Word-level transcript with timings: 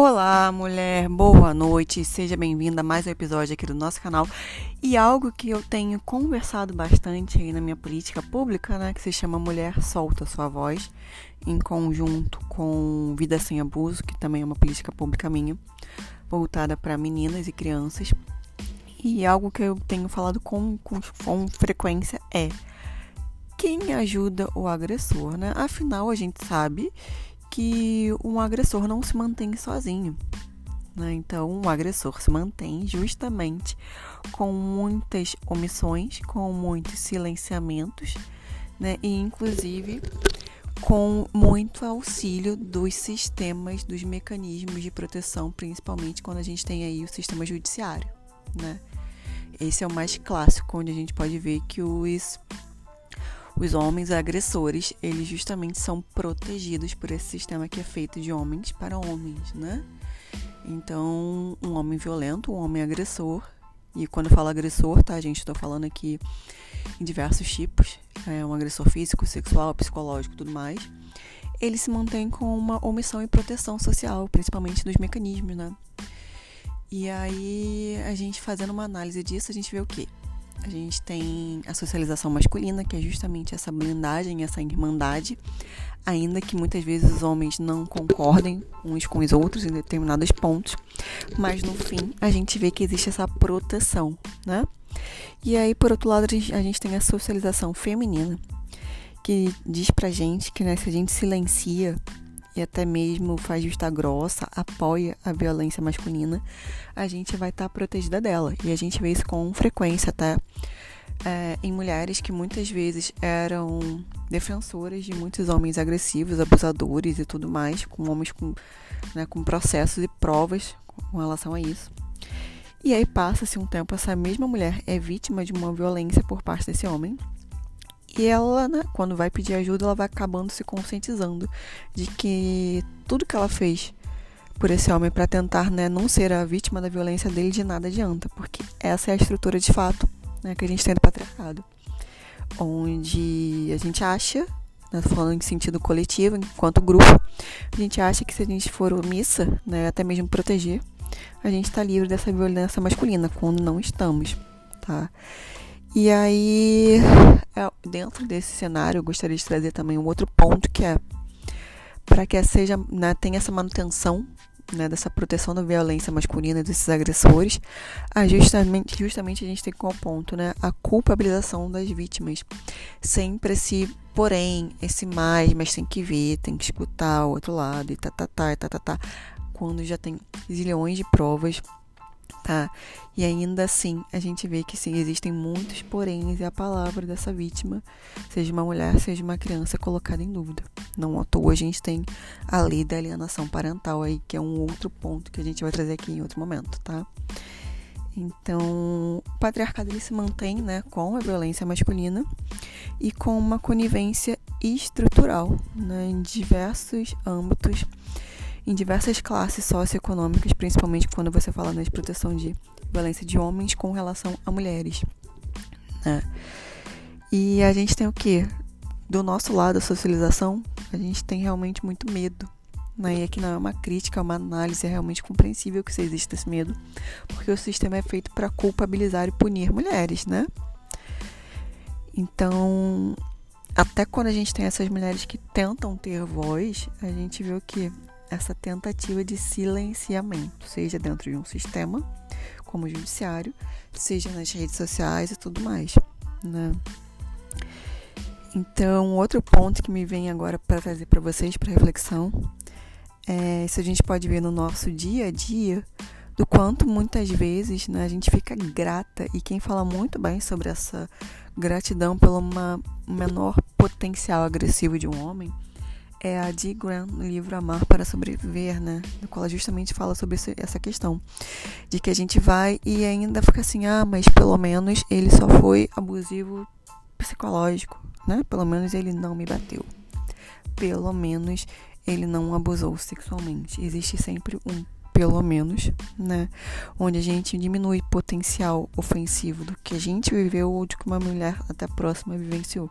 Olá, 0.00 0.52
mulher, 0.52 1.08
boa 1.08 1.52
noite, 1.52 2.04
seja 2.04 2.36
bem-vinda 2.36 2.82
a 2.82 2.84
mais 2.84 3.04
um 3.04 3.10
episódio 3.10 3.54
aqui 3.54 3.66
do 3.66 3.74
nosso 3.74 4.00
canal. 4.00 4.28
E 4.80 4.96
algo 4.96 5.32
que 5.32 5.50
eu 5.50 5.60
tenho 5.60 6.00
conversado 6.04 6.72
bastante 6.72 7.36
aí 7.36 7.52
na 7.52 7.60
minha 7.60 7.74
política 7.74 8.22
pública, 8.22 8.78
né, 8.78 8.94
que 8.94 9.02
se 9.02 9.10
chama 9.10 9.40
Mulher 9.40 9.82
Solta 9.82 10.24
Sua 10.24 10.48
Voz, 10.48 10.88
em 11.44 11.58
conjunto 11.58 12.38
com 12.48 13.16
Vida 13.18 13.40
Sem 13.40 13.60
Abuso, 13.60 14.04
que 14.04 14.16
também 14.16 14.42
é 14.42 14.44
uma 14.44 14.54
política 14.54 14.92
pública 14.92 15.28
minha, 15.28 15.58
voltada 16.30 16.76
para 16.76 16.96
meninas 16.96 17.48
e 17.48 17.52
crianças. 17.52 18.14
E 19.02 19.26
algo 19.26 19.50
que 19.50 19.64
eu 19.64 19.76
tenho 19.88 20.08
falado 20.08 20.38
com, 20.38 20.78
com, 20.78 21.00
com 21.24 21.48
frequência 21.48 22.20
é 22.32 22.50
quem 23.56 23.92
ajuda 23.92 24.48
o 24.54 24.68
agressor, 24.68 25.36
né? 25.36 25.52
Afinal, 25.56 26.08
a 26.08 26.14
gente 26.14 26.46
sabe 26.46 26.92
que 27.58 28.14
um 28.22 28.38
agressor 28.38 28.86
não 28.86 29.02
se 29.02 29.16
mantém 29.16 29.56
sozinho. 29.56 30.16
Né? 30.94 31.12
Então, 31.14 31.50
um 31.50 31.68
agressor 31.68 32.22
se 32.22 32.30
mantém 32.30 32.86
justamente 32.86 33.76
com 34.30 34.52
muitas 34.52 35.34
omissões, 35.44 36.20
com 36.20 36.52
muitos 36.52 37.00
silenciamentos, 37.00 38.14
né? 38.78 38.96
e 39.02 39.12
inclusive 39.12 40.00
com 40.80 41.26
muito 41.34 41.84
auxílio 41.84 42.56
dos 42.56 42.94
sistemas, 42.94 43.82
dos 43.82 44.04
mecanismos 44.04 44.80
de 44.80 44.92
proteção, 44.92 45.50
principalmente 45.50 46.22
quando 46.22 46.38
a 46.38 46.44
gente 46.44 46.64
tem 46.64 46.84
aí 46.84 47.02
o 47.02 47.08
sistema 47.08 47.44
judiciário. 47.44 48.08
Né? 48.54 48.78
Esse 49.60 49.82
é 49.82 49.86
o 49.88 49.92
mais 49.92 50.16
clássico, 50.16 50.78
onde 50.78 50.92
a 50.92 50.94
gente 50.94 51.12
pode 51.12 51.36
ver 51.40 51.60
que 51.66 51.82
os 51.82 52.38
os 53.60 53.74
homens 53.74 54.10
agressores, 54.10 54.92
eles 55.02 55.26
justamente 55.26 55.78
são 55.78 56.00
protegidos 56.14 56.94
por 56.94 57.10
esse 57.10 57.24
sistema 57.24 57.68
que 57.68 57.80
é 57.80 57.82
feito 57.82 58.20
de 58.20 58.32
homens 58.32 58.70
para 58.72 58.98
homens, 58.98 59.52
né? 59.52 59.84
Então, 60.64 61.56
um 61.62 61.72
homem 61.72 61.98
violento, 61.98 62.52
um 62.52 62.56
homem 62.56 62.82
agressor, 62.82 63.42
e 63.96 64.06
quando 64.06 64.26
eu 64.26 64.32
falo 64.32 64.48
agressor, 64.48 65.02
tá, 65.02 65.20
gente, 65.20 65.38
estou 65.38 65.54
falando 65.54 65.84
aqui 65.84 66.20
em 67.00 67.04
diversos 67.04 67.50
tipos, 67.50 67.98
é 68.26 68.44
um 68.44 68.54
agressor 68.54 68.88
físico, 68.88 69.26
sexual, 69.26 69.74
psicológico, 69.74 70.36
tudo 70.36 70.52
mais. 70.52 70.78
Ele 71.60 71.76
se 71.76 71.90
mantém 71.90 72.30
com 72.30 72.56
uma 72.56 72.84
omissão 72.86 73.20
e 73.20 73.26
proteção 73.26 73.78
social, 73.78 74.28
principalmente 74.28 74.84
dos 74.84 74.96
mecanismos, 74.98 75.56
né? 75.56 75.74
E 76.90 77.10
aí, 77.10 78.00
a 78.06 78.14
gente 78.14 78.40
fazendo 78.40 78.70
uma 78.70 78.84
análise 78.84 79.22
disso, 79.22 79.50
a 79.50 79.54
gente 79.54 79.72
vê 79.72 79.80
o 79.80 79.86
quê? 79.86 80.06
A 80.62 80.68
gente 80.68 81.00
tem 81.02 81.62
a 81.66 81.74
socialização 81.74 82.30
masculina, 82.30 82.84
que 82.84 82.96
é 82.96 83.00
justamente 83.00 83.54
essa 83.54 83.72
blindagem, 83.72 84.42
essa 84.42 84.60
irmandade, 84.60 85.38
ainda 86.04 86.40
que 86.40 86.56
muitas 86.56 86.82
vezes 86.82 87.10
os 87.12 87.22
homens 87.22 87.58
não 87.58 87.86
concordem 87.86 88.62
uns 88.84 89.06
com 89.06 89.18
os 89.20 89.32
outros 89.32 89.64
em 89.64 89.72
determinados 89.72 90.30
pontos, 90.32 90.76
mas 91.38 91.62
no 91.62 91.74
fim 91.74 92.12
a 92.20 92.30
gente 92.30 92.58
vê 92.58 92.70
que 92.70 92.84
existe 92.84 93.08
essa 93.08 93.26
proteção, 93.26 94.16
né? 94.46 94.64
E 95.44 95.56
aí, 95.56 95.74
por 95.74 95.92
outro 95.92 96.08
lado, 96.08 96.24
a 96.24 96.62
gente 96.62 96.80
tem 96.80 96.96
a 96.96 97.00
socialização 97.00 97.72
feminina, 97.72 98.38
que 99.22 99.54
diz 99.64 99.90
pra 99.90 100.10
gente 100.10 100.50
que 100.52 100.64
né, 100.64 100.76
se 100.76 100.88
a 100.88 100.92
gente 100.92 101.12
silencia 101.12 101.96
e 102.56 102.62
até 102.62 102.84
mesmo 102.84 103.36
faz 103.38 103.62
vista 103.62 103.88
grossa, 103.88 104.48
apoia 104.50 105.16
a 105.24 105.32
violência 105.32 105.82
masculina, 105.82 106.42
a 106.94 107.06
gente 107.06 107.36
vai 107.36 107.50
estar 107.50 107.64
tá 107.64 107.68
protegida 107.68 108.20
dela. 108.20 108.54
E 108.64 108.72
a 108.72 108.76
gente 108.76 109.00
vê 109.00 109.12
isso 109.12 109.24
com 109.24 109.52
frequência, 109.54 110.12
tá? 110.12 110.38
É, 111.24 111.58
em 111.64 111.72
mulheres 111.72 112.20
que 112.20 112.30
muitas 112.30 112.70
vezes 112.70 113.12
eram 113.20 114.04
defensoras 114.30 115.04
de 115.04 115.12
muitos 115.12 115.48
homens 115.48 115.76
agressivos, 115.76 116.38
abusadores 116.38 117.18
e 117.18 117.24
tudo 117.24 117.50
mais, 117.50 117.84
com 117.84 118.08
homens 118.08 118.30
com, 118.30 118.54
né, 119.14 119.26
com 119.26 119.42
processos 119.42 120.04
e 120.04 120.08
provas 120.20 120.76
com 120.86 121.18
relação 121.18 121.54
a 121.54 121.60
isso. 121.60 121.90
E 122.84 122.94
aí 122.94 123.04
passa-se 123.04 123.58
um 123.58 123.66
tempo, 123.66 123.94
essa 123.94 124.14
mesma 124.14 124.46
mulher 124.46 124.80
é 124.86 124.96
vítima 124.98 125.44
de 125.44 125.52
uma 125.52 125.72
violência 125.72 126.22
por 126.22 126.40
parte 126.40 126.66
desse 126.66 126.86
homem, 126.86 127.18
e 128.16 128.26
ela, 128.26 128.68
né, 128.68 128.82
quando 128.92 129.16
vai 129.16 129.30
pedir 129.30 129.54
ajuda, 129.54 129.84
ela 129.84 129.94
vai 129.94 130.06
acabando 130.06 130.50
se 130.50 130.64
conscientizando 130.64 131.48
de 131.94 132.06
que 132.06 132.84
tudo 133.06 133.26
que 133.26 133.36
ela 133.36 133.48
fez 133.48 133.92
por 134.58 134.70
esse 134.70 134.90
homem 134.90 135.10
para 135.10 135.26
tentar, 135.26 135.70
né, 135.70 135.88
não 135.88 136.08
ser 136.08 136.32
a 136.32 136.44
vítima 136.44 136.80
da 136.80 136.88
violência 136.88 137.30
dele 137.30 137.50
de 137.50 137.62
nada 137.62 137.88
adianta, 137.88 138.28
porque 138.30 138.62
essa 138.80 139.10
é 139.10 139.14
a 139.14 139.16
estrutura 139.16 139.60
de 139.60 139.72
fato, 139.72 140.08
né, 140.42 140.54
que 140.54 140.64
a 140.64 140.68
gente 140.68 140.84
tem 140.84 140.94
do 140.94 141.00
patriarcado, 141.00 141.64
onde 142.58 143.70
a 143.72 143.76
gente 143.76 144.02
acha, 144.02 144.46
né, 144.92 145.02
falando 145.02 145.34
em 145.34 145.40
sentido 145.40 145.78
coletivo, 145.78 146.36
enquanto 146.36 146.80
grupo, 146.80 147.04
a 147.04 147.76
gente 147.76 148.00
acha 148.00 148.24
que 148.24 148.34
se 148.34 148.42
a 148.42 148.46
gente 148.46 148.70
for 148.70 148.92
omissa, 148.92 149.60
né, 149.66 149.86
até 149.86 150.02
mesmo 150.02 150.28
proteger, 150.28 150.80
a 151.42 151.50
gente 151.50 151.66
está 151.66 151.82
livre 151.82 152.08
dessa 152.08 152.32
violência 152.32 152.80
masculina, 152.82 153.28
quando 153.28 153.62
não 153.62 153.80
estamos, 153.80 154.36
tá? 154.80 155.10
E 155.94 156.10
aí, 156.10 157.00
é, 157.56 157.70
dentro 157.88 158.26
desse 158.26 158.54
cenário, 158.54 158.98
eu 158.98 159.02
gostaria 159.02 159.36
de 159.36 159.44
trazer 159.44 159.72
também 159.72 159.96
um 159.96 160.04
outro 160.04 160.26
ponto 160.36 160.70
que 160.70 160.84
é 160.84 160.98
para 162.04 162.26
que 162.26 162.42
seja, 162.42 162.76
né, 162.90 163.14
tenha 163.14 163.38
essa 163.38 163.52
manutenção 163.52 164.26
né, 164.72 164.88
dessa 164.88 165.10
proteção 165.10 165.54
da 165.54 165.62
violência 165.62 166.12
masculina 166.12 166.62
desses 166.62 166.88
agressores, 166.88 167.60
a 168.14 168.26
justamente, 168.26 168.98
justamente 168.98 169.44
a 169.44 169.48
gente 169.48 169.62
tem 169.62 169.72
como 169.72 169.94
ponto 169.94 170.36
né, 170.36 170.54
a 170.60 170.72
culpabilização 170.72 171.70
das 171.70 171.88
vítimas. 171.90 172.44
Sempre 173.00 173.54
esse 173.54 173.88
porém, 174.14 174.70
esse 174.82 175.06
mais, 175.06 175.52
mas 175.52 175.72
tem 175.72 175.84
que 175.84 176.02
ver, 176.02 176.38
tem 176.38 176.56
que 176.56 176.64
escutar 176.64 177.24
o 177.24 177.30
outro 177.30 177.54
lado 177.54 177.92
e 177.92 177.96
tá, 177.96 178.10
tá, 178.10 178.26
tá, 178.26 178.56
tá, 178.56 178.68
tá, 178.68 178.78
tá. 178.78 178.98
Quando 179.52 179.84
já 179.84 179.96
tem 179.96 180.18
zilhões 180.50 180.96
de 180.96 181.04
provas 181.10 181.62
tá? 182.42 182.70
E 183.16 183.24
ainda 183.24 183.64
assim, 183.64 184.04
a 184.12 184.18
gente 184.18 184.46
vê 184.46 184.62
que 184.62 184.76
sim, 184.76 184.96
existem 184.96 185.32
muitos 185.32 185.82
poréns 185.82 186.40
e 186.40 186.44
a 186.44 186.50
palavra 186.50 187.04
dessa 187.04 187.32
vítima, 187.32 187.82
seja 188.30 188.52
uma 188.52 188.64
mulher, 188.64 188.98
seja 189.00 189.24
uma 189.24 189.36
criança, 189.36 189.76
é 189.76 189.78
colocada 189.78 190.22
em 190.22 190.32
dúvida. 190.32 190.62
Não 190.96 191.18
à 191.20 191.24
toa 191.24 191.52
a 191.52 191.56
gente 191.56 191.82
tem 191.82 192.04
a 192.46 192.60
lei 192.60 192.84
da 192.84 192.96
alienação 192.96 193.48
parental 193.48 194.02
aí, 194.02 194.20
que 194.26 194.36
é 194.36 194.40
um 194.40 194.60
outro 194.60 194.88
ponto 194.88 195.32
que 195.32 195.40
a 195.40 195.44
gente 195.44 195.62
vai 195.62 195.72
trazer 195.72 195.94
aqui 195.94 196.12
em 196.12 196.22
outro 196.22 196.38
momento, 196.38 196.80
tá? 196.80 197.06
Então, 198.16 199.22
o 199.24 199.38
patriarcado 199.38 199.90
ele 199.90 200.00
se 200.00 200.12
mantém, 200.12 200.60
né, 200.60 200.82
com 200.90 201.16
a 201.16 201.20
violência 201.20 201.64
masculina 201.64 202.24
e 203.00 203.12
com 203.12 203.38
uma 203.38 203.58
conivência 203.58 204.38
estrutural, 204.60 205.56
né, 205.74 206.08
em 206.10 206.20
diversos 206.20 207.14
âmbitos 207.24 207.84
em 208.68 208.74
diversas 208.74 209.18
classes 209.22 209.64
socioeconômicas, 209.64 210.52
principalmente 210.52 211.08
quando 211.08 211.30
você 211.30 211.50
fala 211.50 211.72
na 211.72 211.82
proteção 211.84 212.36
de 212.36 212.54
violência 212.92 213.24
de 213.24 213.38
homens 213.38 213.74
com 213.74 213.92
relação 213.92 214.38
a 214.44 214.50
mulheres. 214.50 215.02
Né? 216.04 216.22
E 217.32 217.62
a 217.62 217.72
gente 217.72 217.96
tem 217.96 218.06
o 218.06 218.12
que? 218.12 218.46
Do 219.08 219.22
nosso 219.22 219.54
lado, 219.54 219.78
a 219.78 219.80
socialização, 219.80 220.62
a 220.92 220.98
gente 220.98 221.24
tem 221.24 221.40
realmente 221.40 221.82
muito 221.82 222.12
medo. 222.12 222.46
Né? 222.94 223.20
E 223.20 223.22
aqui 223.22 223.40
não 223.40 223.48
é 223.48 223.56
uma 223.56 223.72
crítica, 223.72 224.20
é 224.20 224.22
uma 224.22 224.34
análise, 224.34 224.86
é 224.86 224.90
realmente 224.90 225.22
compreensível 225.22 225.82
que 225.82 225.98
existe 226.02 226.34
esse 226.34 226.46
medo, 226.46 226.76
porque 227.28 227.50
o 227.50 227.56
sistema 227.56 227.96
é 227.96 228.02
feito 228.02 228.30
para 228.32 228.50
culpabilizar 228.50 229.28
e 229.28 229.32
punir 229.32 229.72
mulheres, 229.72 230.26
né? 230.26 230.46
Então, 232.14 233.16
até 233.74 234.04
quando 234.04 234.26
a 234.26 234.32
gente 234.32 234.52
tem 234.52 234.66
essas 234.66 234.90
mulheres 234.90 235.24
que 235.24 235.38
tentam 235.38 235.96
ter 235.96 236.22
voz, 236.24 236.90
a 237.00 237.06
gente 237.06 237.42
vê 237.42 237.54
o 237.54 237.62
que 237.62 237.90
essa 238.30 238.54
tentativa 238.54 239.24
de 239.24 239.36
silenciamento, 239.36 240.66
seja 240.66 240.98
dentro 240.98 241.30
de 241.30 241.36
um 241.36 241.44
sistema, 241.44 242.02
como 242.64 242.86
o 242.86 242.88
judiciário, 242.88 243.54
seja 243.92 244.30
nas 244.30 244.50
redes 244.52 244.76
sociais 244.76 245.30
e 245.30 245.36
tudo 245.36 245.60
mais, 245.60 245.94
né? 246.42 246.72
Então, 248.54 249.16
outro 249.16 249.42
ponto 249.42 249.82
que 249.82 249.90
me 249.90 250.04
vem 250.04 250.30
agora 250.30 250.58
para 250.58 250.80
trazer 250.80 251.06
para 251.06 251.20
vocês 251.20 251.56
para 251.56 251.72
reflexão 251.72 252.32
é 253.26 253.66
se 253.68 253.80
a 253.80 253.84
gente 253.84 254.02
pode 254.02 254.26
ver 254.26 254.40
no 254.40 254.50
nosso 254.50 254.90
dia 254.90 255.26
a 255.26 255.30
dia 255.30 255.84
do 256.34 256.46
quanto 256.46 256.86
muitas 256.86 257.28
vezes 257.28 257.88
né, 257.88 258.04
a 258.04 258.08
gente 258.08 258.30
fica 258.30 258.54
grata 258.56 259.26
e 259.34 259.40
quem 259.40 259.60
fala 259.60 259.84
muito 259.84 260.18
bem 260.18 260.40
sobre 260.40 260.68
essa 260.68 261.10
gratidão 261.56 262.16
pelo 262.16 262.40
menor 263.06 263.60
potencial 263.76 264.44
agressivo 264.44 264.98
de 264.98 265.06
um 265.06 265.22
homem 265.22 265.52
é 266.20 266.38
a 266.40 266.50
Dee 266.50 266.74
Grant 266.74 267.10
no 267.10 267.22
livro 267.22 267.56
Amar 267.56 267.84
para 267.86 268.04
Sobreviver, 268.04 268.80
né? 268.80 269.02
No 269.20 269.28
qual 269.28 269.44
ela 269.44 269.48
justamente 269.48 269.94
fala 269.94 270.14
sobre 270.14 270.38
essa 270.56 270.78
questão. 270.78 271.20
De 271.88 272.00
que 272.00 272.10
a 272.10 272.14
gente 272.14 272.40
vai 272.40 272.80
e 272.84 273.04
ainda 273.04 273.42
fica 273.42 273.60
assim, 273.60 273.86
ah, 273.86 274.04
mas 274.04 274.28
pelo 274.28 274.56
menos 274.56 275.04
ele 275.10 275.30
só 275.30 275.48
foi 275.48 275.88
abusivo 275.96 276.66
psicológico, 277.16 278.00
né? 278.26 278.42
Pelo 278.48 278.64
menos 278.64 278.94
ele 278.94 279.12
não 279.12 279.34
me 279.34 279.44
bateu. 279.44 279.84
Pelo 280.74 281.12
menos 281.12 281.66
ele 282.06 282.26
não 282.26 282.54
abusou 282.54 282.96
sexualmente. 282.96 283.84
Existe 283.84 284.16
sempre 284.16 284.58
um 284.66 284.84
pelo 285.12 285.42
menos, 285.42 285.90
né? 286.16 286.48
Onde 286.96 287.18
a 287.18 287.22
gente 287.22 287.58
diminui 287.58 287.98
o 287.98 288.08
potencial 288.08 288.88
ofensivo 288.96 289.64
do 289.64 289.76
que 289.82 289.96
a 289.96 289.98
gente 289.98 290.32
viveu 290.32 290.72
ou 290.72 290.86
de 290.86 290.96
que 290.96 291.06
uma 291.06 291.18
mulher 291.18 291.58
até 291.68 291.88
próxima 291.88 292.36
vivenciou 292.36 292.88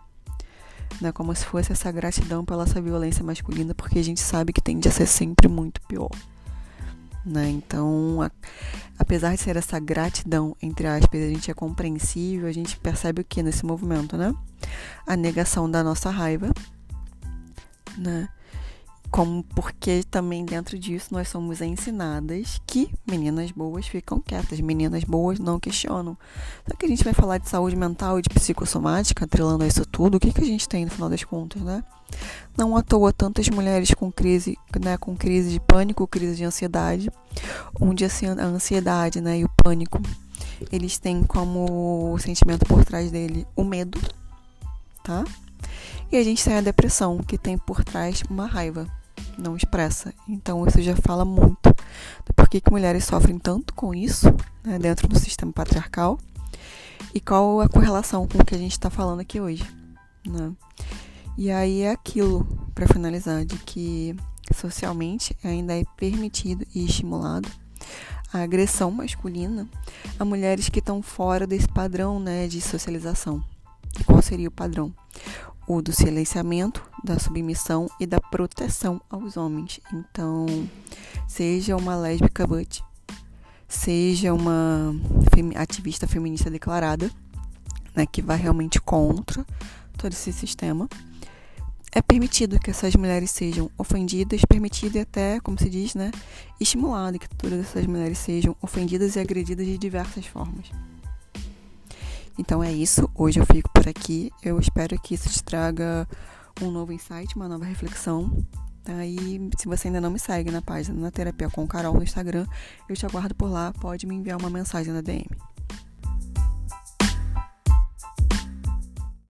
né? 1.01 1.11
Como 1.11 1.33
se 1.35 1.45
fosse 1.45 1.71
essa 1.71 1.91
gratidão 1.91 2.43
pela 2.43 2.63
essa 2.63 2.81
violência 2.81 3.23
masculina, 3.23 3.73
porque 3.73 3.99
a 3.99 4.03
gente 4.03 4.21
sabe 4.21 4.53
que 4.53 4.61
tende 4.61 4.87
a 4.87 4.91
ser 4.91 5.05
sempre 5.05 5.47
muito 5.47 5.81
pior, 5.81 6.09
né? 7.25 7.49
Então, 7.49 8.21
a, 8.21 8.31
apesar 8.97 9.35
de 9.35 9.41
ser 9.41 9.55
essa 9.57 9.79
gratidão, 9.79 10.55
entre 10.61 10.87
aspas, 10.87 11.21
a 11.21 11.29
gente 11.29 11.51
é 11.51 11.53
compreensível, 11.53 12.47
a 12.47 12.51
gente 12.51 12.77
percebe 12.77 13.21
o 13.21 13.25
que 13.25 13.43
nesse 13.43 13.65
movimento, 13.65 14.17
né? 14.17 14.33
A 15.05 15.15
negação 15.15 15.69
da 15.69 15.83
nossa 15.83 16.09
raiva, 16.09 16.51
né? 17.97 18.29
Como 19.09 19.43
porque 19.43 20.03
também 20.03 20.43
dentro 20.45 20.77
disso 20.77 21.07
nós 21.11 21.29
somos 21.29 21.61
ensinadas 21.61 22.61
que 22.67 22.89
meninas 23.09 23.51
boas 23.51 23.87
ficam 23.87 24.19
quietas, 24.19 24.59
meninas 24.59 25.03
boas 25.03 25.39
não 25.39 25.59
questionam. 25.59 26.17
Só 26.67 26.75
que 26.75 26.85
a 26.85 26.89
gente 26.89 27.03
vai 27.03 27.13
falar 27.13 27.37
de 27.37 27.49
saúde 27.49 27.75
mental 27.75 28.19
e 28.19 28.21
de 28.21 28.29
psicossomática, 28.29 29.25
atrelando 29.25 29.63
a 29.63 29.67
isso 29.67 29.85
tudo, 29.85 30.15
o 30.15 30.19
que, 30.19 30.33
que 30.33 30.41
a 30.41 30.45
gente 30.45 30.67
tem 30.67 30.85
no 30.85 30.91
final 30.91 31.09
das 31.09 31.23
contas, 31.23 31.61
né? 31.61 31.83
Não 32.57 32.75
à 32.75 32.81
toa 32.81 33.13
tantas 33.13 33.47
mulheres 33.49 33.93
com 33.93 34.11
crise, 34.11 34.57
né, 34.79 34.97
com 34.97 35.15
crise 35.15 35.51
de 35.51 35.59
pânico, 35.59 36.07
crise 36.07 36.37
de 36.37 36.43
ansiedade, 36.43 37.09
onde 37.79 38.05
a 38.05 38.09
ansiedade, 38.41 39.21
né, 39.21 39.39
e 39.39 39.45
o 39.45 39.49
pânico, 39.49 40.01
eles 40.71 40.97
têm 40.97 41.23
como 41.23 42.17
sentimento 42.19 42.65
por 42.65 42.83
trás 42.83 43.11
dele 43.11 43.45
o 43.55 43.63
medo, 43.63 43.99
tá? 45.03 45.23
E 46.11 46.17
a 46.17 46.23
gente 46.23 46.43
tem 46.43 46.55
a 46.55 46.61
depressão, 46.61 47.19
que 47.19 47.37
tem 47.37 47.57
por 47.57 47.83
trás 47.83 48.23
uma 48.29 48.47
raiva 48.47 48.87
não 49.37 49.55
expressa. 49.55 50.13
Então 50.27 50.65
isso 50.65 50.81
já 50.81 50.95
fala 50.95 51.23
muito 51.23 51.69
do 52.25 52.33
porquê 52.35 52.59
que 52.59 52.71
mulheres 52.71 53.05
sofrem 53.05 53.37
tanto 53.37 53.73
com 53.73 53.93
isso 53.93 54.27
né, 54.63 54.77
dentro 54.79 55.07
do 55.07 55.17
sistema 55.19 55.51
patriarcal 55.51 56.19
e 57.13 57.19
qual 57.19 57.61
a 57.61 57.69
correlação 57.69 58.27
com 58.27 58.39
o 58.39 58.45
que 58.45 58.55
a 58.55 58.57
gente 58.57 58.71
está 58.71 58.89
falando 58.89 59.19
aqui 59.19 59.39
hoje. 59.39 59.65
Né? 60.25 60.51
E 61.37 61.51
aí 61.51 61.81
é 61.81 61.91
aquilo, 61.91 62.45
para 62.73 62.87
finalizar, 62.87 63.45
de 63.45 63.57
que 63.59 64.15
socialmente 64.53 65.35
ainda 65.43 65.73
é 65.73 65.83
permitido 65.95 66.65
e 66.73 66.85
estimulado 66.85 67.49
a 68.33 68.41
agressão 68.41 68.91
masculina 68.91 69.67
a 70.19 70.25
mulheres 70.25 70.69
que 70.69 70.79
estão 70.79 71.01
fora 71.01 71.47
desse 71.47 71.67
padrão 71.67 72.19
né, 72.19 72.47
de 72.47 72.59
socialização. 72.59 73.43
Qual 74.05 74.21
seria 74.21 74.49
o 74.49 74.51
padrão? 74.51 74.93
O 75.67 75.81
do 75.81 75.91
silenciamento, 75.91 76.81
da 77.03 77.19
submissão 77.19 77.89
e 77.99 78.05
da 78.05 78.21
proteção 78.21 79.01
aos 79.09 79.35
homens. 79.35 79.81
Então, 79.93 80.45
seja 81.27 81.75
uma 81.75 81.95
lésbica 81.95 82.47
but, 82.47 82.79
seja 83.67 84.33
uma 84.33 84.95
ativista 85.55 86.07
feminista 86.07 86.49
declarada, 86.49 87.11
né, 87.93 88.05
que 88.05 88.21
vai 88.21 88.37
realmente 88.37 88.79
contra 88.79 89.45
todo 89.97 90.13
esse 90.13 90.31
sistema, 90.31 90.87
é 91.91 92.01
permitido 92.01 92.59
que 92.59 92.69
essas 92.69 92.95
mulheres 92.95 93.31
sejam 93.31 93.69
ofendidas, 93.77 94.41
permitido 94.45 94.97
e 94.97 94.99
até, 94.99 95.39
como 95.39 95.57
se 95.57 95.69
diz, 95.69 95.95
né, 95.95 96.11
estimulado 96.59 97.19
que 97.19 97.27
todas 97.27 97.59
essas 97.59 97.85
mulheres 97.85 98.19
sejam 98.19 98.55
ofendidas 98.61 99.15
e 99.15 99.19
agredidas 99.19 99.65
de 99.65 99.77
diversas 99.77 100.25
formas. 100.25 100.67
Então 102.37 102.63
é 102.63 102.71
isso. 102.71 103.09
Hoje 103.15 103.39
eu 103.39 103.45
fico 103.45 103.69
aqui. 103.89 104.31
Eu 104.43 104.59
espero 104.59 104.99
que 104.99 105.15
isso 105.15 105.29
te 105.29 105.43
traga 105.43 106.07
um 106.61 106.71
novo 106.71 106.91
insight, 106.91 107.35
uma 107.35 107.47
nova 107.47 107.65
reflexão. 107.65 108.45
Tá? 108.83 109.05
E 109.05 109.49
se 109.57 109.67
você 109.67 109.87
ainda 109.87 109.99
não 109.99 110.11
me 110.11 110.19
segue 110.19 110.49
na 110.49 110.61
página 110.61 110.99
na 110.99 111.11
Terapia 111.11 111.49
com 111.49 111.67
Carol 111.67 111.93
no 111.93 112.03
Instagram, 112.03 112.45
eu 112.87 112.95
te 112.95 113.05
aguardo 113.05 113.35
por 113.35 113.49
lá. 113.49 113.73
Pode 113.73 114.05
me 114.05 114.15
enviar 114.15 114.39
uma 114.39 114.49
mensagem 114.49 114.93
na 114.93 115.01
DM. 115.01 115.27